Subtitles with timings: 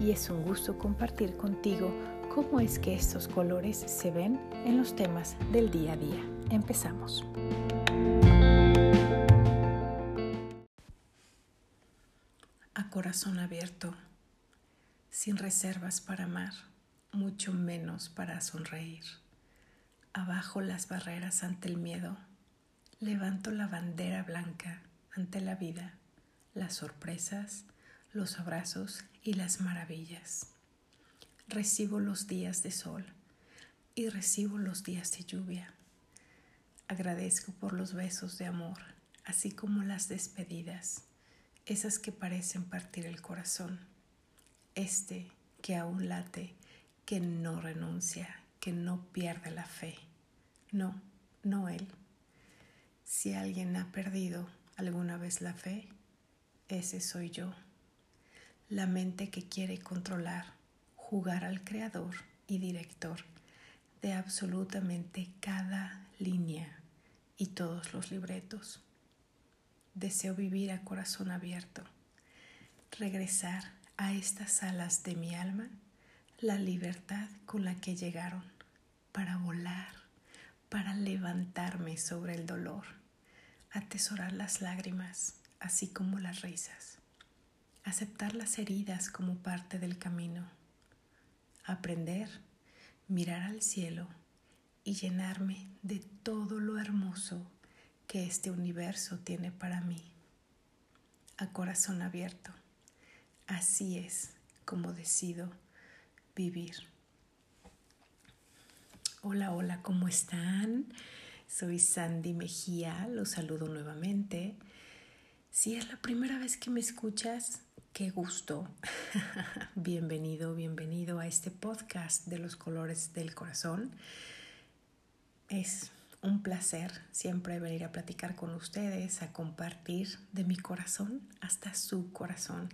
[0.00, 1.94] y es un gusto compartir contigo
[2.34, 6.22] cómo es que estos colores se ven en los temas del día a día.
[6.50, 7.24] Empezamos.
[12.74, 13.94] A corazón abierto,
[15.10, 16.52] sin reservas para amar,
[17.12, 19.04] mucho menos para sonreír.
[20.12, 22.18] Abajo las barreras ante el miedo,
[23.00, 24.82] levanto la bandera blanca
[25.14, 25.94] ante la vida,
[26.54, 27.64] las sorpresas,
[28.16, 30.46] los abrazos y las maravillas.
[31.48, 33.04] Recibo los días de sol
[33.94, 35.74] y recibo los días de lluvia.
[36.88, 38.78] Agradezco por los besos de amor,
[39.24, 41.02] así como las despedidas,
[41.66, 43.80] esas que parecen partir el corazón.
[44.74, 45.30] Este
[45.60, 46.54] que aún late,
[47.04, 49.94] que no renuncia, que no pierde la fe.
[50.72, 51.00] No,
[51.42, 51.86] no él.
[53.04, 55.86] Si alguien ha perdido alguna vez la fe,
[56.68, 57.54] ese soy yo
[58.68, 60.44] la mente que quiere controlar,
[60.96, 62.16] jugar al creador
[62.48, 63.20] y director
[64.02, 66.76] de absolutamente cada línea
[67.38, 68.80] y todos los libretos.
[69.94, 71.84] Deseo vivir a corazón abierto,
[72.98, 75.68] regresar a estas alas de mi alma
[76.40, 78.44] la libertad con la que llegaron
[79.12, 79.94] para volar,
[80.68, 82.84] para levantarme sobre el dolor,
[83.70, 86.95] atesorar las lágrimas, así como las risas
[87.86, 90.44] aceptar las heridas como parte del camino,
[91.64, 92.28] aprender,
[93.06, 94.08] mirar al cielo
[94.82, 97.48] y llenarme de todo lo hermoso
[98.08, 100.02] que este universo tiene para mí.
[101.36, 102.50] A corazón abierto,
[103.46, 104.30] así es
[104.64, 105.52] como decido
[106.34, 106.74] vivir.
[109.22, 110.86] Hola, hola, ¿cómo están?
[111.46, 114.56] Soy Sandy Mejía, los saludo nuevamente.
[115.52, 117.60] Si es la primera vez que me escuchas,
[117.96, 118.68] Qué gusto.
[119.74, 123.90] bienvenido, bienvenido a este podcast de los colores del corazón.
[125.48, 131.72] Es un placer siempre venir a platicar con ustedes, a compartir de mi corazón hasta
[131.72, 132.68] su corazón.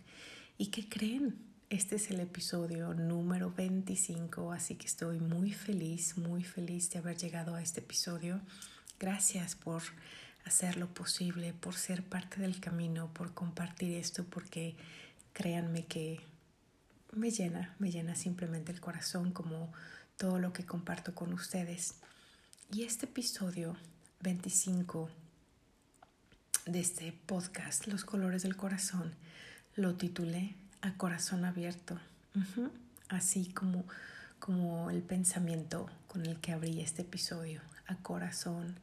[0.59, 1.39] ¿Y qué creen?
[1.71, 7.17] Este es el episodio número 25, así que estoy muy feliz, muy feliz de haber
[7.17, 8.41] llegado a este episodio.
[8.99, 9.83] Gracias por
[10.45, 14.75] hacer lo posible, por ser parte del camino, por compartir esto, porque
[15.33, 16.21] créanme que
[17.13, 19.73] me llena, me llena simplemente el corazón como
[20.17, 21.95] todo lo que comparto con ustedes.
[22.73, 23.77] Y este episodio
[24.21, 25.11] 25
[26.67, 29.13] de este podcast, Los colores del corazón,
[29.75, 31.99] lo titulé A corazón abierto,
[33.09, 33.85] así como,
[34.39, 38.79] como el pensamiento con el que abrí este episodio, a corazón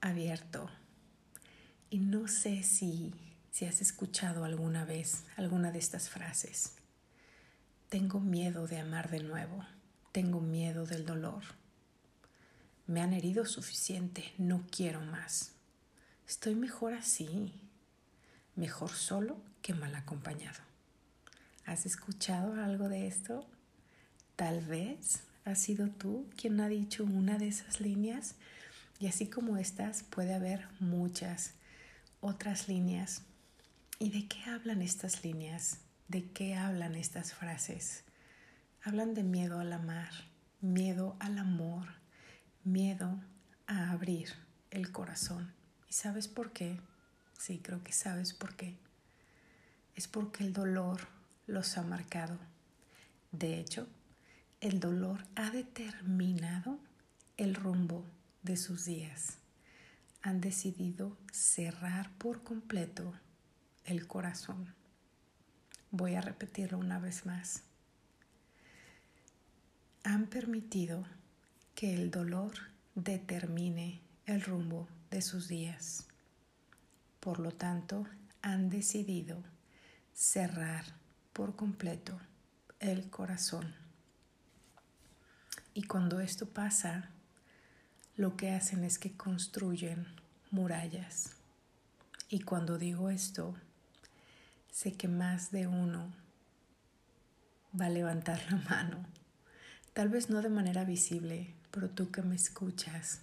[0.00, 0.70] abierto.
[1.90, 3.14] Y no sé si
[3.56, 6.74] si has escuchado alguna vez alguna de estas frases.
[7.88, 9.64] Tengo miedo de amar de nuevo,
[10.12, 11.42] tengo miedo del dolor.
[12.86, 15.52] Me han herido suficiente, no quiero más.
[16.28, 17.54] Estoy mejor así,
[18.56, 20.60] mejor solo que mal acompañado.
[21.64, 23.46] ¿Has escuchado algo de esto?
[24.36, 28.34] Tal vez has sido tú quien ha dicho una de esas líneas
[29.00, 31.54] y así como estas puede haber muchas
[32.20, 33.22] otras líneas
[33.98, 35.78] ¿Y de qué hablan estas líneas?
[36.08, 38.04] ¿De qué hablan estas frases?
[38.82, 40.10] Hablan de miedo al amar,
[40.60, 41.86] miedo al amor,
[42.62, 43.18] miedo
[43.66, 44.34] a abrir
[44.70, 45.54] el corazón.
[45.88, 46.78] ¿Y sabes por qué?
[47.38, 48.76] Sí, creo que sabes por qué.
[49.94, 51.08] Es porque el dolor
[51.46, 52.38] los ha marcado.
[53.32, 53.88] De hecho,
[54.60, 56.78] el dolor ha determinado
[57.38, 58.04] el rumbo
[58.42, 59.38] de sus días.
[60.20, 63.14] Han decidido cerrar por completo
[63.86, 64.74] el corazón.
[65.90, 67.62] Voy a repetirlo una vez más.
[70.04, 71.04] Han permitido
[71.74, 72.54] que el dolor
[72.94, 76.06] determine el rumbo de sus días.
[77.20, 78.06] Por lo tanto,
[78.42, 79.42] han decidido
[80.14, 80.84] cerrar
[81.32, 82.18] por completo
[82.80, 83.74] el corazón.
[85.74, 87.10] Y cuando esto pasa,
[88.16, 90.06] lo que hacen es que construyen
[90.50, 91.32] murallas.
[92.28, 93.54] Y cuando digo esto,
[94.76, 96.12] sé que más de uno
[97.80, 99.06] va a levantar la mano
[99.94, 103.22] Tal vez no de manera visible, pero tú que me escuchas,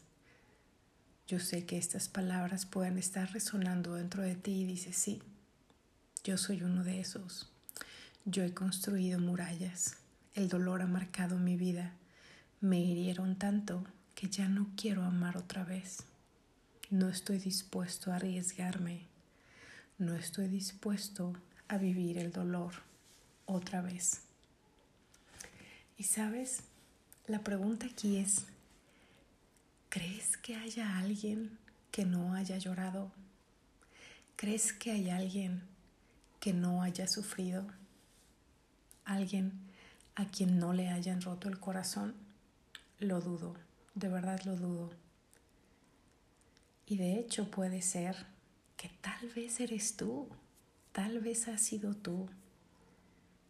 [1.28, 5.22] yo sé que estas palabras pueden estar resonando dentro de ti y dices, sí,
[6.24, 7.52] yo soy uno de esos.
[8.26, 9.98] Yo he construido murallas.
[10.34, 11.94] El dolor ha marcado mi vida.
[12.60, 13.86] Me hirieron tanto
[14.16, 16.00] que ya no quiero amar otra vez.
[16.90, 19.13] No estoy dispuesto a arriesgarme.
[20.00, 21.34] No estoy dispuesto
[21.68, 22.74] a vivir el dolor
[23.46, 24.22] otra vez.
[25.98, 26.64] Y sabes,
[27.28, 28.46] la pregunta aquí es,
[29.90, 31.58] ¿crees que haya alguien
[31.92, 33.12] que no haya llorado?
[34.36, 35.62] ¿Crees que hay alguien
[36.40, 37.66] que no haya sufrido?
[39.06, 39.54] ¿Alguien
[40.16, 42.16] a quien no le hayan roto el corazón?
[43.00, 43.56] Lo dudo,
[43.94, 44.90] de verdad lo dudo.
[46.88, 48.33] Y de hecho puede ser
[48.84, 50.28] que tal vez eres tú,
[50.92, 52.28] tal vez has sido tú,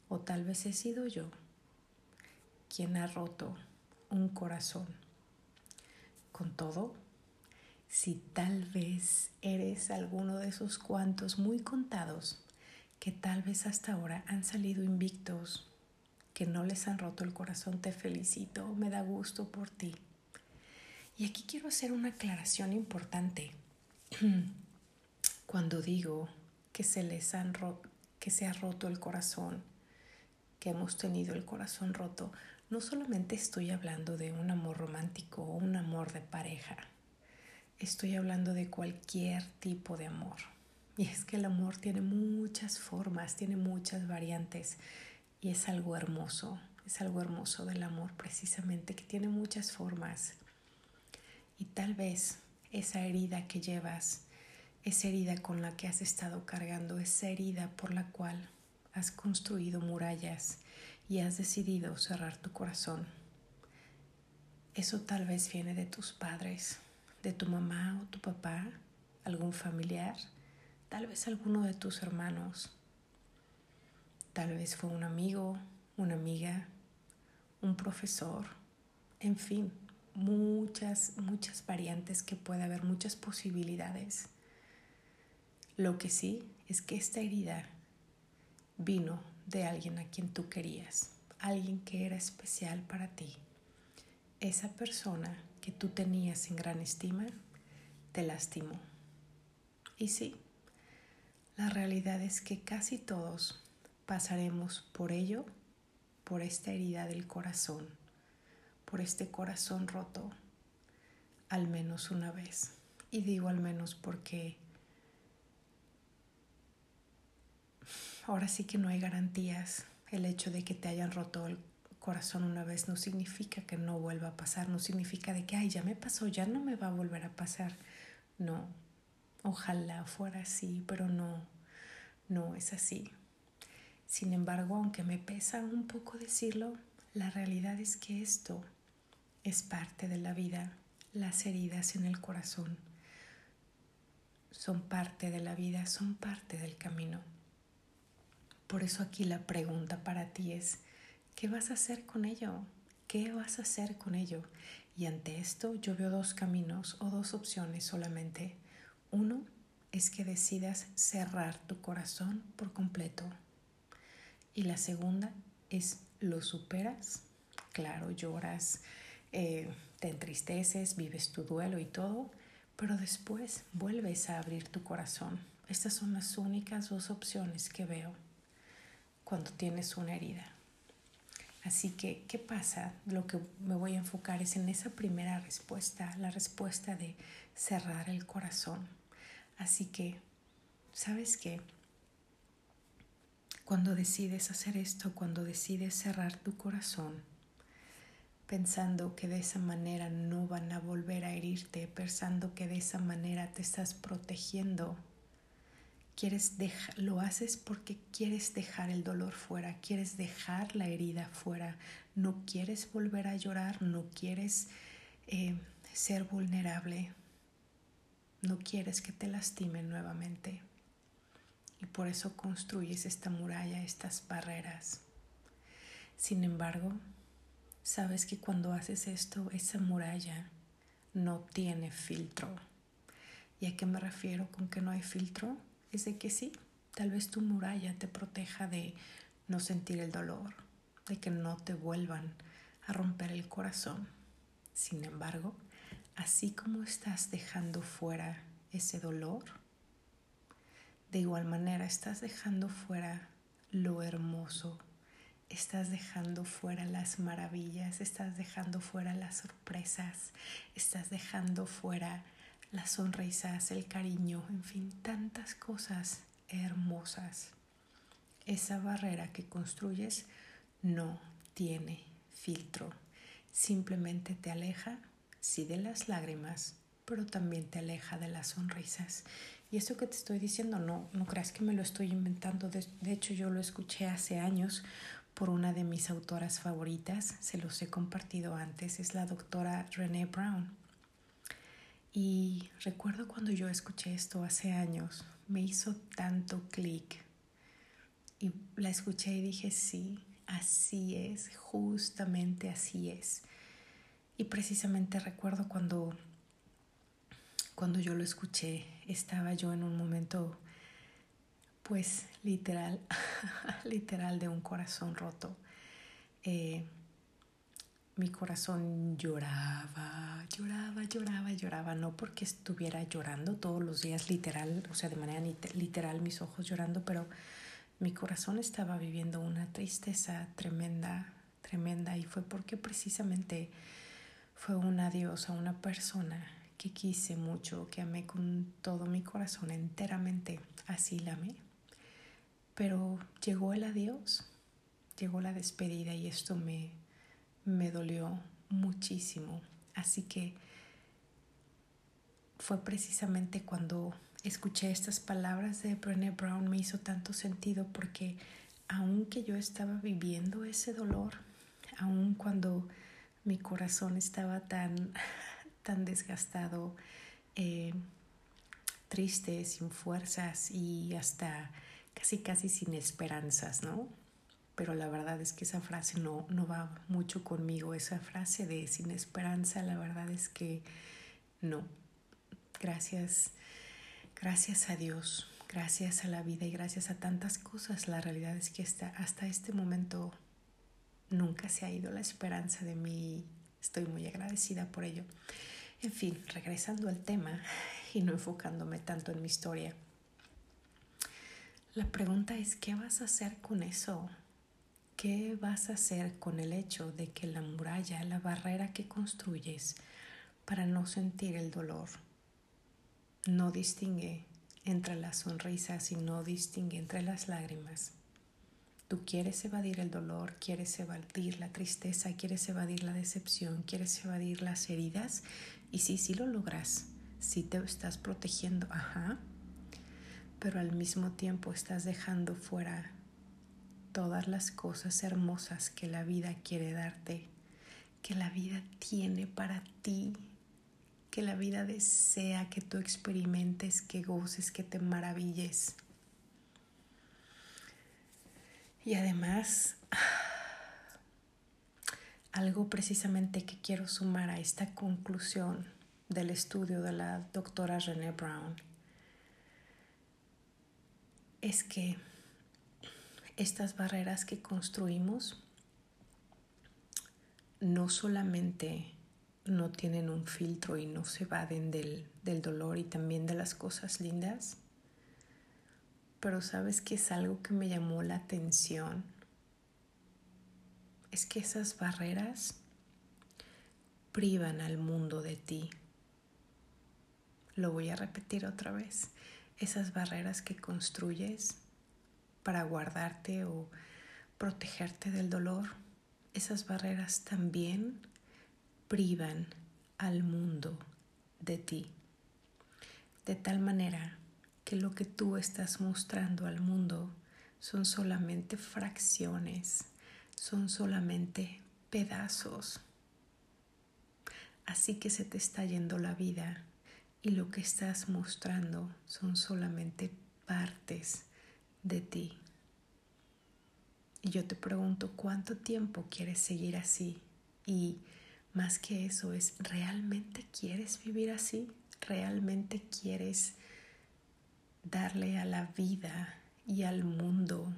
[0.07, 1.31] o tal vez he sido yo
[2.69, 3.57] quien ha roto
[4.11, 4.85] un corazón.
[6.31, 6.93] Con todo,
[7.89, 12.45] si tal vez eres alguno de esos cuantos muy contados
[12.99, 15.67] que tal vez hasta ahora han salido invictos,
[16.35, 19.95] que no les han roto el corazón, te felicito, me da gusto por ti.
[21.17, 23.55] Y aquí quiero hacer una aclaración importante.
[25.53, 26.29] Cuando digo
[26.71, 27.53] que se les han
[28.17, 29.63] que se ha roto el corazón,
[30.57, 32.31] que hemos tenido el corazón roto,
[32.71, 36.77] no solamente estoy hablando de un amor romántico o un amor de pareja,
[37.77, 40.37] estoy hablando de cualquier tipo de amor.
[40.97, 44.79] Y es que el amor tiene muchas formas, tiene muchas variantes
[45.39, 50.33] y es algo hermoso, es algo hermoso del amor precisamente, que tiene muchas formas.
[51.59, 52.39] Y tal vez
[52.71, 54.22] esa herida que llevas,
[54.83, 58.49] esa herida con la que has estado cargando, esa herida por la cual
[58.93, 60.59] has construido murallas
[61.09, 63.05] y has decidido cerrar tu corazón.
[64.73, 66.79] Eso tal vez viene de tus padres,
[67.21, 68.67] de tu mamá o tu papá,
[69.23, 70.15] algún familiar,
[70.89, 72.71] tal vez alguno de tus hermanos.
[74.33, 75.59] Tal vez fue un amigo,
[75.95, 76.67] una amiga,
[77.61, 78.45] un profesor,
[79.19, 79.71] en fin,
[80.15, 84.27] muchas, muchas variantes que puede haber, muchas posibilidades.
[85.75, 87.67] Lo que sí es que esta herida
[88.77, 91.09] vino de alguien a quien tú querías,
[91.39, 93.37] alguien que era especial para ti.
[94.39, 97.25] Esa persona que tú tenías en gran estima
[98.11, 98.79] te lastimó.
[99.97, 100.35] Y sí,
[101.57, 103.63] la realidad es que casi todos
[104.05, 105.45] pasaremos por ello,
[106.23, 107.87] por esta herida del corazón,
[108.85, 110.29] por este corazón roto,
[111.49, 112.75] al menos una vez.
[113.09, 114.57] Y digo al menos porque
[118.25, 119.85] ahora sí que no hay garantías.
[120.11, 121.57] El hecho de que te hayan roto el
[121.99, 125.69] corazón una vez no significa que no vuelva a pasar, no significa de que, ay,
[125.69, 127.77] ya me pasó, ya no me va a volver a pasar.
[128.37, 128.67] No,
[129.43, 131.47] ojalá fuera así, pero no,
[132.29, 133.11] no es así.
[134.05, 136.77] Sin embargo, aunque me pesa un poco decirlo,
[137.13, 138.63] la realidad es que esto
[139.43, 140.77] es parte de la vida.
[141.13, 142.77] Las heridas en el corazón
[144.51, 147.32] son parte de la vida, son parte del camino.
[148.67, 150.79] Por eso aquí la pregunta para ti es,
[151.35, 152.65] ¿qué vas a hacer con ello?
[153.07, 154.43] ¿Qué vas a hacer con ello?
[154.95, 158.55] Y ante esto yo veo dos caminos o dos opciones solamente.
[159.11, 159.43] Uno
[159.91, 163.23] es que decidas cerrar tu corazón por completo.
[164.55, 165.33] Y la segunda
[165.69, 167.21] es, lo superas,
[167.71, 168.81] claro, lloras,
[169.31, 169.67] eh,
[169.99, 172.31] te entristeces, vives tu duelo y todo,
[172.75, 175.39] pero después vuelves a abrir tu corazón.
[175.67, 178.13] Estas son las únicas dos opciones que veo
[179.23, 180.53] cuando tienes una herida.
[181.63, 182.93] Así que, ¿qué pasa?
[183.05, 187.15] Lo que me voy a enfocar es en esa primera respuesta, la respuesta de
[187.55, 188.87] cerrar el corazón.
[189.57, 190.17] Así que,
[190.91, 191.61] ¿sabes qué?
[193.63, 197.23] Cuando decides hacer esto, cuando decides cerrar tu corazón,
[198.45, 202.99] pensando que de esa manera no van a volver a herirte, pensando que de esa
[202.99, 204.97] manera te estás protegiendo
[206.15, 206.53] quieres
[206.97, 211.77] lo haces porque quieres dejar el dolor fuera, quieres dejar la herida fuera,
[212.15, 214.67] no quieres volver a llorar, no quieres
[215.27, 215.55] eh,
[215.93, 217.11] ser vulnerable,
[218.41, 220.61] no quieres que te lastimen nuevamente.
[221.81, 225.01] Y por eso construyes esta muralla, estas barreras.
[226.17, 226.93] Sin embargo,
[227.83, 230.49] sabes que cuando haces esto, esa muralla
[231.13, 232.55] no tiene filtro.
[233.59, 235.57] ¿Y a qué me refiero con que no hay filtro?
[235.93, 236.51] Es de que sí,
[236.95, 238.93] tal vez tu muralla te proteja de
[239.47, 240.53] no sentir el dolor,
[241.07, 242.33] de que no te vuelvan
[242.87, 244.07] a romper el corazón.
[244.73, 245.55] Sin embargo,
[246.15, 249.43] así como estás dejando fuera ese dolor,
[251.11, 253.29] de igual manera estás dejando fuera
[253.71, 254.79] lo hermoso,
[255.49, 260.31] estás dejando fuera las maravillas, estás dejando fuera las sorpresas,
[260.73, 262.23] estás dejando fuera
[262.73, 267.51] las sonrisas, el cariño, en fin, tantas cosas hermosas.
[268.45, 270.25] Esa barrera que construyes
[270.81, 271.19] no
[271.53, 272.89] tiene filtro,
[273.51, 274.97] simplemente te aleja,
[275.39, 276.75] sí, de las lágrimas,
[277.05, 279.23] pero también te aleja de las sonrisas.
[279.71, 282.69] Y eso que te estoy diciendo, no, no creas que me lo estoy inventando.
[282.69, 284.83] De, de, hecho, yo lo escuché hace años
[285.33, 287.35] por una de mis autoras favoritas.
[287.39, 288.99] Se los he compartido antes.
[288.99, 290.82] Es la doctora Renee Brown.
[292.13, 297.23] Y recuerdo cuando yo escuché esto hace años, me hizo tanto clic.
[298.39, 303.41] Y la escuché y dije, sí, así es, justamente así es.
[304.37, 306.15] Y precisamente recuerdo cuando
[307.75, 310.57] cuando yo lo escuché, estaba yo en un momento,
[311.81, 312.99] pues literal,
[313.83, 315.55] literal de un corazón roto.
[316.43, 316.85] Eh,
[318.15, 324.95] mi corazón lloraba, lloraba, lloraba, lloraba, no porque estuviera llorando todos los días literal, o
[324.95, 325.41] sea, de manera
[325.73, 327.27] literal mis ojos llorando, pero
[327.99, 333.71] mi corazón estaba viviendo una tristeza tremenda, tremenda, y fue porque precisamente
[334.53, 336.45] fue un adiós a una persona
[336.77, 341.55] que quise mucho, que amé con todo mi corazón enteramente, así la amé.
[342.75, 344.45] Pero llegó el adiós,
[345.17, 346.91] llegó la despedida y esto me,
[347.65, 348.39] me dolió
[348.69, 349.61] muchísimo.
[349.95, 350.53] Así que
[352.59, 358.37] fue precisamente cuando escuché estas palabras de Brené Brown me hizo tanto sentido porque
[358.87, 361.33] aunque yo estaba viviendo ese dolor,
[361.97, 362.87] aun cuando
[363.43, 365.13] mi corazón estaba tan
[365.83, 366.95] tan desgastado,
[367.55, 367.93] eh,
[369.09, 371.69] triste, sin fuerzas y hasta
[372.13, 374.07] casi casi sin esperanzas, ¿no?
[374.75, 378.87] Pero la verdad es que esa frase no, no va mucho conmigo, esa frase de
[378.87, 380.81] sin esperanza, la verdad es que
[381.61, 381.83] no.
[382.79, 383.51] Gracias,
[384.39, 388.71] gracias a Dios, gracias a la vida y gracias a tantas cosas, la realidad es
[388.71, 390.33] que hasta, hasta este momento
[391.29, 393.45] nunca se ha ido la esperanza de mí.
[393.81, 395.23] Estoy muy agradecida por ello.
[396.01, 397.61] En fin, regresando al tema
[398.13, 399.93] y no enfocándome tanto en mi historia.
[401.95, 404.29] La pregunta es, ¿qué vas a hacer con eso?
[405.23, 409.95] ¿Qué vas a hacer con el hecho de que la muralla, la barrera que construyes
[410.65, 412.09] para no sentir el dolor,
[413.47, 414.43] no distingue
[414.83, 418.11] entre las sonrisas y no distingue entre las lágrimas?
[419.07, 424.61] Tú quieres evadir el dolor, quieres evadir la tristeza, quieres evadir la decepción, quieres evadir
[424.61, 425.43] las heridas
[425.89, 427.05] y sí, sí lo logras,
[427.39, 429.39] sí te estás protegiendo, ajá,
[430.59, 433.13] pero al mismo tiempo estás dejando fuera
[434.13, 437.49] todas las cosas hermosas que la vida quiere darte,
[438.21, 440.33] que la vida tiene para ti,
[441.31, 445.95] que la vida desea que tú experimentes, que goces, que te maravilles.
[449.03, 449.97] Y además,
[452.53, 455.85] algo precisamente que quiero sumar a esta conclusión
[456.29, 458.75] del estudio de la doctora René Brown
[461.61, 462.17] es que
[463.57, 465.63] estas barreras que construimos
[467.79, 469.11] no solamente
[469.65, 473.75] no tienen un filtro y no se evaden del, del dolor y también de las
[473.75, 474.77] cosas lindas,
[476.39, 479.23] pero sabes que es algo que me llamó la atención
[481.33, 482.75] es que esas barreras
[484.31, 485.89] privan al mundo de ti.
[487.75, 489.29] Lo voy a repetir otra vez.
[489.79, 491.77] Esas barreras que construyes
[492.63, 493.89] para guardarte o
[494.57, 495.89] protegerte del dolor,
[496.53, 498.19] esas barreras también
[499.07, 499.67] privan
[500.17, 500.97] al mundo
[501.59, 502.11] de ti.
[503.45, 504.37] De tal manera
[504.83, 507.35] que lo que tú estás mostrando al mundo
[507.79, 510.05] son solamente fracciones
[510.63, 513.01] son solamente pedazos.
[514.85, 516.85] Así que se te está yendo la vida
[517.41, 520.31] y lo que estás mostrando son solamente
[520.65, 521.43] partes
[522.03, 522.57] de ti.
[524.41, 527.41] Y yo te pregunto, ¿cuánto tiempo quieres seguir así?
[527.85, 528.17] Y
[528.73, 531.89] más que eso es, ¿realmente quieres vivir así?
[532.21, 533.75] ¿Realmente quieres
[535.03, 537.93] darle a la vida y al mundo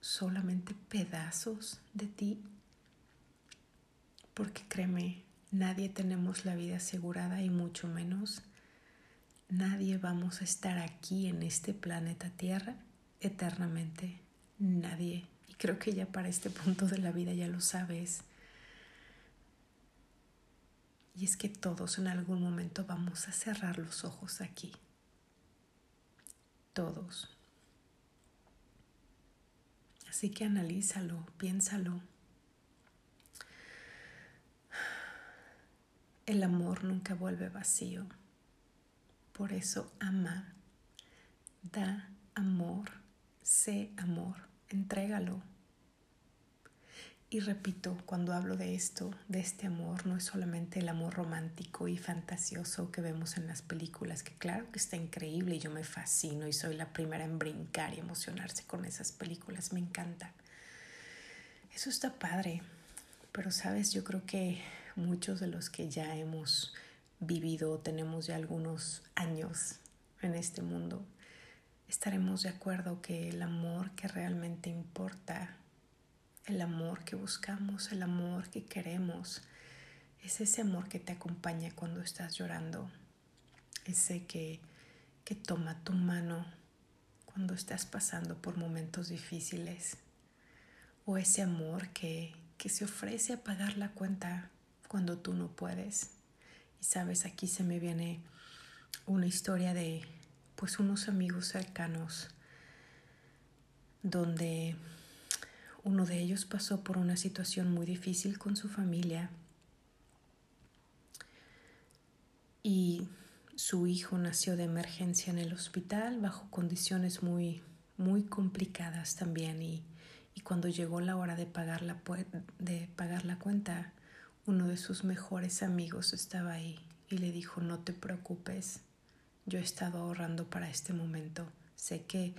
[0.00, 2.42] solamente pedazos de ti?
[4.38, 8.42] porque créeme, nadie tenemos la vida asegurada y mucho menos
[9.48, 12.76] nadie vamos a estar aquí en este planeta Tierra
[13.20, 14.20] eternamente.
[14.58, 15.26] Nadie.
[15.48, 18.22] Y creo que ya para este punto de la vida ya lo sabes.
[21.14, 24.72] Y es que todos en algún momento vamos a cerrar los ojos aquí.
[26.72, 27.28] Todos.
[30.08, 32.00] Así que analízalo, piénsalo.
[36.26, 38.06] El amor nunca vuelve vacío.
[39.32, 40.52] Por eso ama,
[41.62, 42.90] da amor,
[43.48, 44.36] sé amor,
[44.68, 45.40] entrégalo.
[47.30, 51.88] Y repito, cuando hablo de esto, de este amor, no es solamente el amor romántico
[51.88, 55.82] y fantasioso que vemos en las películas, que claro que está increíble y yo me
[55.82, 60.34] fascino y soy la primera en brincar y emocionarse con esas películas, me encanta.
[61.74, 62.60] Eso está padre,
[63.32, 64.60] pero sabes, yo creo que
[64.94, 66.74] muchos de los que ya hemos
[67.18, 69.76] vivido, tenemos ya algunos años
[70.20, 71.02] en este mundo,
[71.88, 75.56] estaremos de acuerdo que el amor que realmente importa,
[76.46, 79.42] el amor que buscamos, el amor que queremos,
[80.22, 82.90] es ese amor que te acompaña cuando estás llorando,
[83.86, 84.60] ese que,
[85.24, 86.46] que toma tu mano
[87.24, 89.96] cuando estás pasando por momentos difíciles,
[91.06, 94.50] o ese amor que, que se ofrece a pagar la cuenta
[94.88, 96.10] cuando tú no puedes.
[96.80, 98.20] Y sabes, aquí se me viene
[99.06, 100.02] una historia de
[100.58, 102.26] pues unos amigos cercanos
[104.02, 104.74] donde
[105.84, 109.30] uno de ellos pasó por una situación muy difícil con su familia.
[112.64, 113.06] Y
[113.54, 117.62] su hijo nació de emergencia en el hospital bajo condiciones muy
[117.96, 119.62] muy complicadas también.
[119.62, 119.84] Y,
[120.34, 122.02] y cuando llegó la hora de pagar la,
[122.58, 123.92] de pagar la cuenta
[124.44, 128.80] uno de sus mejores amigos estaba ahí y le dijo, no te preocupes,
[129.48, 131.46] yo he estado ahorrando para este momento.
[131.74, 132.34] Sé que